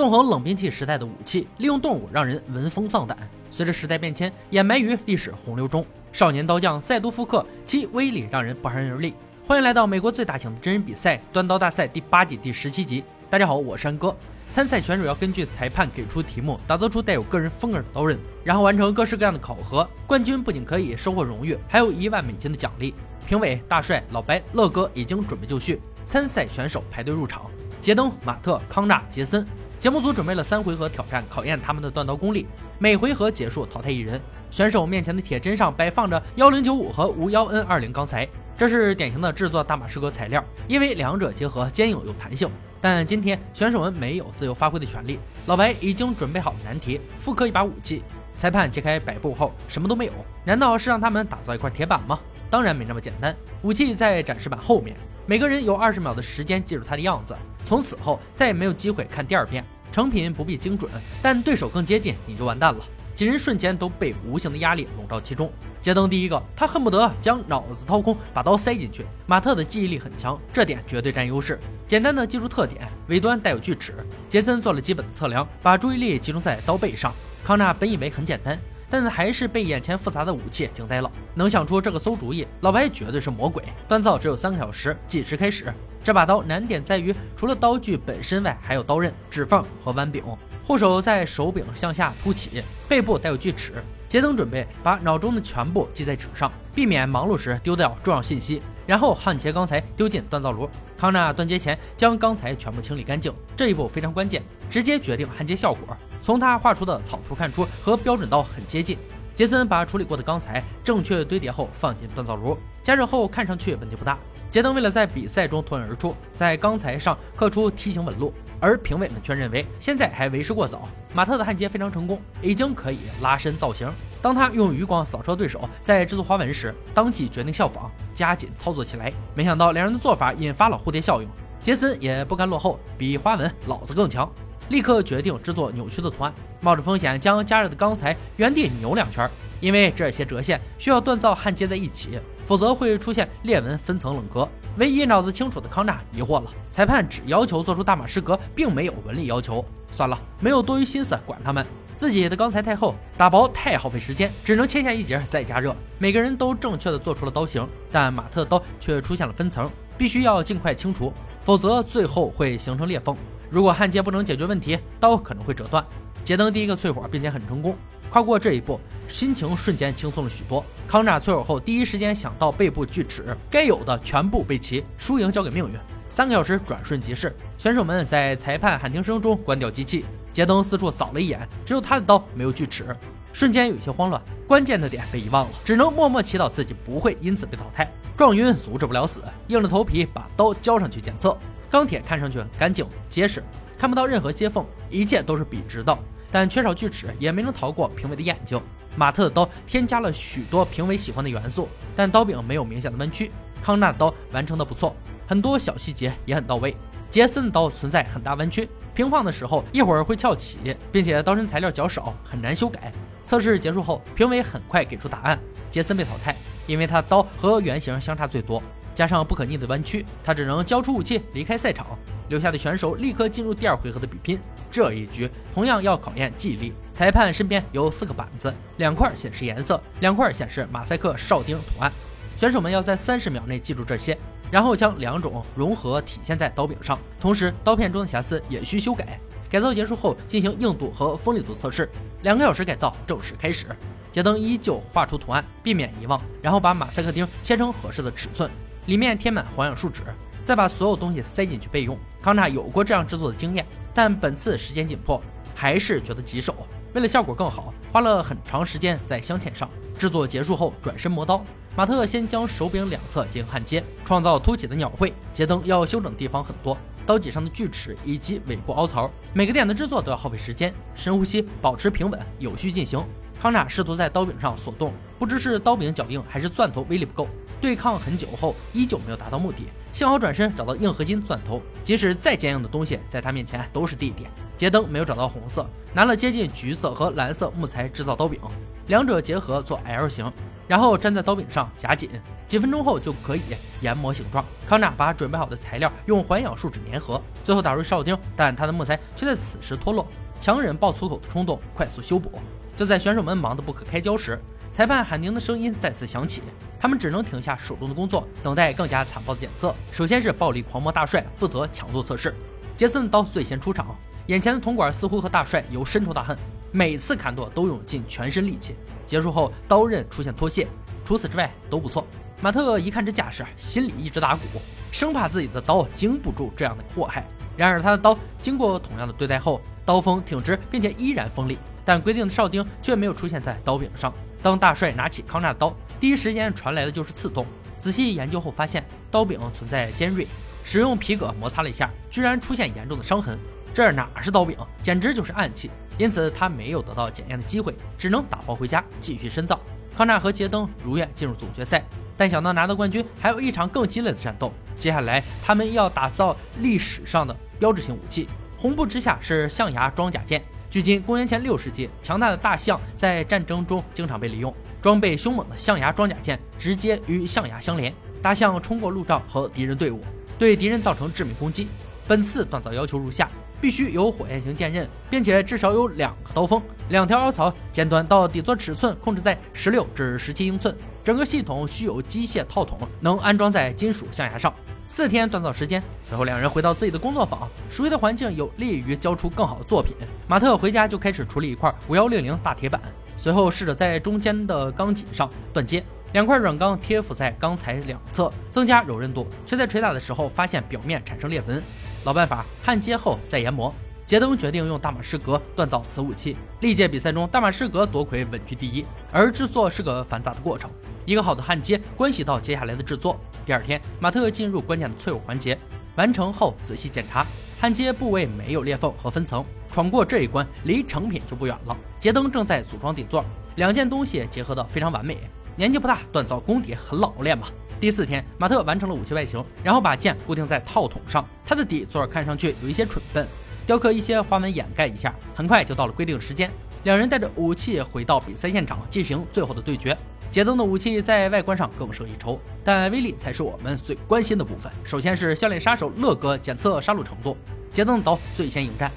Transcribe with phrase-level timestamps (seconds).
[0.00, 3.14] 纵横冷兵器时代的武器，利用动物让人闻风丧胆。
[3.50, 9.12] 随着时代变迁，掩埋于历史洪流中，少年刀匠赛都复刻，其威力让人不寒而栗。
[9.46, 13.04] 欢迎来到美国最大型的真人比赛——端刀大赛第八季第十七集。
[13.28, 14.16] 大家好，我是山哥。
[14.50, 19.86] 参赛选手要根据裁判给出题目，打造出带有个人风格的刀刃，然后完成各式各样的考核。
[20.06, 22.94] 冠军不仅可以收获荣誉，还有一万美金的奖励。
[23.26, 27.50] 评委大帅、老白、乐哥已经准备就绪，参赛选手排队入场。
[27.82, 29.46] 杰登、马特、康纳、杰森，
[29.80, 32.46] 节目组准备了三回合挑战，考验他们的断刀功力。
[32.78, 34.20] 每回合结束淘汰一人。
[34.50, 42.46] 选手面前的铁砧上摆放着幺零九五和五幺 N 二零钢材，这是典型的制作大马士革材料，因为两者结合坚硬有弹性。
[42.78, 45.18] 但今天选手们没有自由发挥的权利。
[45.46, 48.02] 老白已经准备好了难题，复刻一把武器。
[48.34, 50.12] 裁判揭开摆布后，什么都没有。
[50.44, 52.20] 难道是让他们打造一块铁板吗？
[52.50, 53.34] 当然没那么简单。
[53.62, 57.36] 武器在展示板后面，每个人有二十秒的时间记住它的样子。
[57.64, 59.64] 从此后再也没有机会看第二遍。
[59.92, 60.88] 成品不必精准，
[61.20, 62.80] 但对手更接近，你就完蛋了。
[63.12, 65.50] 几人瞬间都被无形的压力笼罩其中。
[65.82, 69.04] 杰登第一个，他恨不得将脑子掏空，把刀塞进去。
[69.26, 71.58] 马特的记忆力很强，这点绝对占优势。
[71.88, 73.94] 简单的记住特点，尾端带有锯齿。
[74.28, 77.12] 杰森做了基本的测量，把注意力集中在刀背上。
[77.42, 78.56] 康纳本以为很简单，
[78.90, 81.10] 但还是被眼前复杂的武器惊呆了。
[81.34, 83.62] 能想出这个馊主意，老白绝对是魔鬼。
[83.88, 85.72] 锻造只有三个小时，计时开始。
[86.02, 90.24] 这把刀难点在于，除了刀具本身外，还有刀刃、指缝和弯柄。
[90.66, 93.72] 护手在手柄向下凸起，背部带有锯齿。
[94.08, 98.60] 杰登准备把脑中的全部记在纸上，避免忙碌时丢掉重要信息。
[98.86, 100.68] 然后焊接钢材丢进锻造炉。
[101.00, 105.96] 康纳断接前将钢材全部清理干净，这一步非常关键，直接决定焊接效果。
[106.20, 108.98] 从他画出的草图看出，和标准刀很接近。
[109.34, 114.18] 杰森把处理过的钢材正确堆叠后放进锻造炉，加热后看上去问题不大。
[114.50, 120.86] 杰登为了在比赛中脱颖而出，在钢材上刻出梯形纹路，而评委们却认为现在还为时过早。
[121.14, 123.90] 马特的焊接非常成功，已经可以拉伸造型。
[124.22, 129.12] 当他用余光扫射对手在制作花纹时，当即决定效仿，加紧操作起来。
[129.34, 131.28] 没想到两人的做法引发了蝴蝶效应，
[131.60, 134.30] 杰森也不甘落后，比花纹老子更强。
[134.68, 139.28] 立刻决定制作扭曲的图案，冒着风险将加热的钢材原地扭两圈，
[139.58, 144.48] 因为这些折线需要锻造焊接在一起，否则会出现裂纹、分层、冷格。
[144.76, 149.64] 唯一脑子清楚的康纳疑惑了：裁判只要求做出大马士革，并没有纹理要求。
[149.90, 151.66] 算了，没有多余心思管他们。
[152.00, 155.76] 自己的钢材太厚，打薄太耗费时间，只能切下一截再加热。
[155.98, 161.12] 每个人都正确的做出了刀型，但马特的刀却出现了分层，必须要尽快清除，
[161.42, 163.14] 否则最后会形成裂缝。
[163.50, 165.84] 如果焊接不能解决问题，刀可能会折断。
[166.24, 167.76] 杰登第一个淬火，并且很成功，
[168.08, 170.64] 跨过这一步，心情瞬间轻松了许多。
[170.88, 175.78] 康纳淬火后，第一时间想到背部锯齿，该有的全部备齐，输赢交给命运。
[176.08, 180.06] 三个小时转瞬即逝，选手们在裁判喊停声中关掉机器。
[180.32, 182.96] 杰登四处扫了一眼，只有他的刀没有锯齿，
[183.32, 187.90] 瞬间有些慌乱，关键的点被遗忘了，只能默默祈祷自己不会因此被淘汰。
[188.16, 191.36] 撞晕阻止不了死，硬着头皮把刀交上去检测。
[191.70, 193.42] 钢铁看上去很干净结实，
[193.78, 195.96] 看不到任何接缝，一切都是笔直的。
[196.30, 198.60] 但缺少锯齿也没能逃过评委的眼睛。
[198.96, 203.30] 马特的刀添加了许多评委喜欢的元素，但刀柄没有明显的弯曲。
[203.62, 204.94] 康纳的刀完成的不错，
[205.26, 206.76] 很多小细节也很到位。
[207.10, 208.68] 杰森的刀存在很大弯曲，
[209.00, 210.58] 平放的时候一会儿会翘起，
[210.92, 212.92] 并且刀身材料较少，很难修改。
[213.24, 215.40] 测试结束后，评委很快给出答案：
[215.70, 218.62] 杰森被淘汰，因为他的刀和原型相差最多。
[218.94, 221.86] 加上不可逆的弯曲，他只能交出武器离开赛场。
[222.28, 224.38] 留下的选手立刻进入第二回合的比拼。
[224.70, 226.74] 这一局同样要考验记忆力。
[226.92, 231.90] 裁判身边有四个板子，两块显示颜色，两块显示马赛克哨钉图案。
[232.36, 234.18] 选手们要在三十秒内记住这些，
[234.50, 236.98] 然后将两种融合体现在刀柄上。
[237.20, 239.18] 同时，刀片中的瑕疵也需修改。
[239.48, 241.90] 改造结束后进行硬度和锋利度测试。
[242.22, 243.66] 两个小时改造正式开始。
[244.12, 248.50] 杰登依旧画出图案，避免遗忘，然后把马赛克钉切成合适的尺寸。
[248.86, 250.02] 里面填满环氧树脂，
[250.42, 251.96] 再把所有东西塞进去备用。
[252.22, 255.20] 康纳有过这样制作的经验，但本次时间紧迫，
[255.54, 256.54] 还是觉得棘手。
[256.92, 259.68] 为了效果更好，花了很长时间在镶嵌上。
[259.98, 261.44] 制作结束后，转身磨刀。
[261.80, 265.14] 马特先将手柄两侧进行焊接，创造凸起的鸟喙。
[265.32, 270.74] 杰登要修整的地方很多，刀脊上的锯齿以及尾部凹槽，每个点的制作都要耗费时间。
[270.94, 273.02] 深呼吸，保持平稳，有序进行。
[273.40, 277.26] 康纳试图在刀柄上锁动，不知是刀柄较硬，还是钻头威力不够。
[277.62, 279.62] 对抗很久后，依旧没有达到目的。
[279.94, 284.26] 幸好转身找到硬合金钻头，即使再坚硬的东西，在他面前都是弟弟。
[284.54, 288.38] 杰登没有找到红色，拿了接近橘色和蓝色木材制造刀柄，
[288.88, 290.30] 两者结合做 L 型。
[290.70, 292.08] 然后粘在刀柄上夹紧，
[292.46, 293.40] 几分钟后就可以
[293.80, 294.44] 研磨形状。
[294.68, 300.06] 康纳把准备好的材料用环氧树脂粘合，最后打入哨钉，但他的木材却在此时脱落。
[300.38, 302.30] 强忍爆粗口的冲动，快速修补。
[302.76, 304.40] 就在选手们忙得不可开交时，
[304.70, 306.40] 裁判喊停的声音再次响起，
[306.78, 309.74] 他们只能停下手中的工作，等待更加残暴的检测。
[309.90, 312.32] 首先是暴力狂魔大帅负责强度测试，
[312.76, 313.96] 杰森刀最先出场，
[314.28, 316.38] 眼前的铜管似乎和大帅有深仇大恨，
[316.70, 318.76] 每次砍剁都用尽全身力气。
[319.10, 320.68] 结束后，刀刃出现脱屑，
[321.04, 322.06] 除此之外都不错。
[322.40, 324.62] 马特一看这架势，心里一直打鼓，
[324.92, 327.26] 生怕自己的刀经不住这样的祸害。
[327.56, 334.14] 然而他的刀经过同样的对待后，刀锋挺直，并且依然锋利，但规定的哨钉却没有出现在刀柄上。
[334.44, 337.44] 当大帅拿起康纳的刀，第一时间传来的就是刺痛。
[337.80, 340.24] 仔细研究后发现，刀柄存在尖锐，
[340.62, 343.36] 使用皮革摩擦了一下，居然出现严重的伤痕。
[343.74, 345.68] 这哪是刀柄，简直就是暗器。
[345.98, 349.60] 因此他没有得到检验的机会，只能打包回家继续深造。
[349.96, 351.84] 康纳和杰登如愿进入总决赛，
[352.16, 354.52] 但想到拿到冠军，还有一场更激烈的战斗。
[354.78, 358.28] 接下来他们要打造历史上的标志性武器。
[358.56, 360.42] 红布之下是象牙装甲剑。
[360.70, 364.54] 距今公元前六世纪，强大的大象在战争中经常被利用。
[364.80, 367.92] 装备凶猛的象牙装甲剑直接与象牙相连，
[368.22, 370.00] 大象冲过路障和敌人队伍，
[370.38, 371.68] 对敌人造成致命攻击。
[372.06, 373.28] 本次锻造要求如下：
[373.60, 380.74] 必须有火焰型剑刃，并且至少有两个刀锋、两条凹槽，尖端到底座尺寸控制在十六至十七英寸。
[381.04, 384.52] 整个系统需有机械套筒，能安装在金属象牙上。
[384.86, 387.48] 四天锻造时间，随后两人回到自己的工作坊。
[387.70, 389.94] 熟悉的环境有利于交出更好的作品。
[390.26, 392.80] 马特回家就开始处理一块五幺六零大铁板，
[393.16, 401.62] 随后试着在中间的钢脊上锻接，两块软钢贴附在钢材两侧，增加柔韧度，却在捶打的时候发现表面产生裂纹。
[402.04, 403.72] 老办法，焊接后再研磨。
[404.04, 406.36] 杰登决定用大马士革锻造此武器。
[406.58, 410.68] 历届比赛中，大马士革夺魁稳居第一，而制作是个繁杂的过程。
[411.06, 413.16] 一个好的焊接关系到接下来的制作。
[413.46, 415.56] 第二天，马特进入关键的淬火环节，
[415.94, 417.24] 完成后仔细检查，
[417.60, 421.76] 焊接部位没有裂缝和分层，闯过这一关，离成品就不远了。
[422.00, 423.24] 杰登正在组装底座，
[423.54, 425.16] 两件东西结合的非常完美。
[425.60, 427.48] 年纪不大，锻造功底很老练嘛？
[427.78, 431.22] 第四天，马特完成了武器外形，然后把剑固定在套筒上。
[431.44, 433.28] 它的底座看上去有一些蠢笨。
[433.66, 436.50] 雕刻一些花纹掩盖一下，很快就到了规定时间。
[436.84, 439.94] 两人带着武器回到比赛现场进行最后的对决。
[440.30, 444.72] 杰登的武器在外观上更胜一筹，但威力才是我们最关心的部分。
[444.82, 447.36] 首先是笑脸杀手乐哥检测杀戮程度，
[447.70, 448.90] 杰登的刀最先迎战。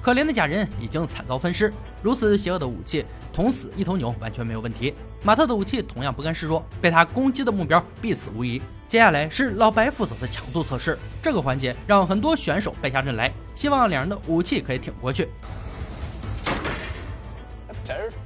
[0.00, 1.70] 可怜的假人已经惨遭分尸，
[2.02, 4.94] 如此邪恶的武器捅死一头牛完全没有问题。
[5.22, 8.60] 马特的武器同样不甘示弱，被他攻击的目标必死无疑。
[8.86, 15.28] 接下来是老白负责的强度测试，这个环节让很多选手败下阵来，希望两人的武器可以挺过去。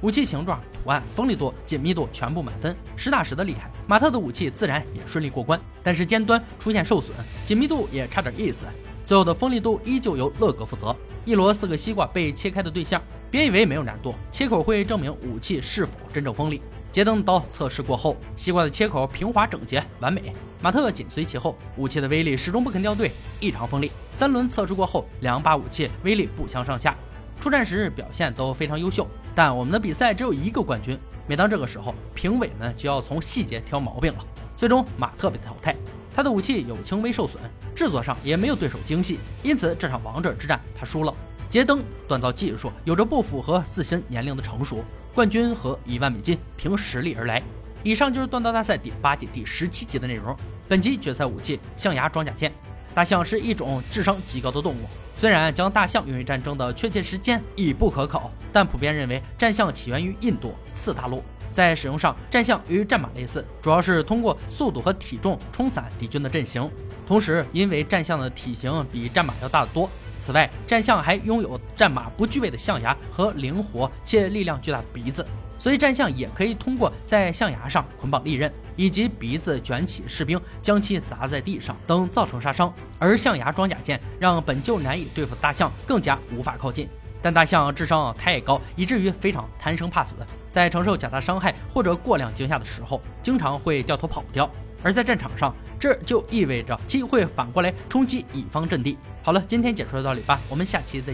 [0.01, 3.69] 武器形状、图案、锋利度、紧密度全部满分，实打实的厉害。
[3.85, 7.15] 马特的武器自然也顺利过关，但是尖端出现受损，
[7.45, 8.65] 紧密度也差点意思。
[9.05, 10.95] 最后的锋利度依旧由乐哥负责。
[11.25, 13.01] 一摞四个西瓜被切开的对象，
[13.31, 16.61] 别以为没有难度，切口会证明武器是否真正锋利。
[16.91, 20.33] 杰登的刀测试过后，西瓜的切口平滑整洁，完美。
[20.61, 23.91] 马特紧随其后，武器的威力始终不肯掉队，异常锋利。
[24.11, 26.95] 三轮测试过后，两把武器威力不相上下，
[27.39, 29.07] 出战时表现都非常优秀。
[29.33, 34.19] 但我们的比赛只有一个冠军，每当这个时候，评委们就要从细节挑毛病了。
[34.55, 35.75] 最终，马特被淘汰，
[36.15, 37.41] 他的武器有轻微受损，
[37.75, 41.13] 制作上也没有对手精细，因此这场王者之战他输了。
[41.49, 44.83] 杰登锻造技术有着不符合自身年龄的成熟。
[45.13, 47.41] 冠军和一万美金凭实力而来。
[47.83, 50.35] 以上就是锻造大赛第八季第十七集的内容。
[50.67, 52.51] 本集决赛武器象牙装甲剑。
[52.95, 61.23] 大象是一种智商极高的动物，虽然将大象用于战争的确切时间已不可考，但普遍认为战象起源于印度次大陆。
[61.53, 66.69] 在使用上，战象与战马类似，主要是通过速度和体重冲散敌军的阵型。
[67.05, 69.89] 同时，因为战象的体型比战马要大得多。
[70.19, 75.25] 此外，战象还拥有战马不具备的象牙和灵活且力量巨大的鼻子，
[75.57, 82.73] 所以战象也可以通过在象牙上捆绑利刃，以及鼻子卷起士兵将其砸在地上等造成杀伤。
[82.99, 86.87] 而象牙装甲剑让本就难以对付大象更加无法靠近。
[87.23, 90.17] 但大象智商太高，以至于非常贪生怕死，
[90.51, 94.47] 在承受较大伤害或者过量惊吓的时候，经常会掉头跑掉。
[94.83, 98.97] 而在战场上，这就意味着其会反过来冲击乙方阵地。
[99.23, 101.11] 好了，今天解说到这里吧，我们下期再见。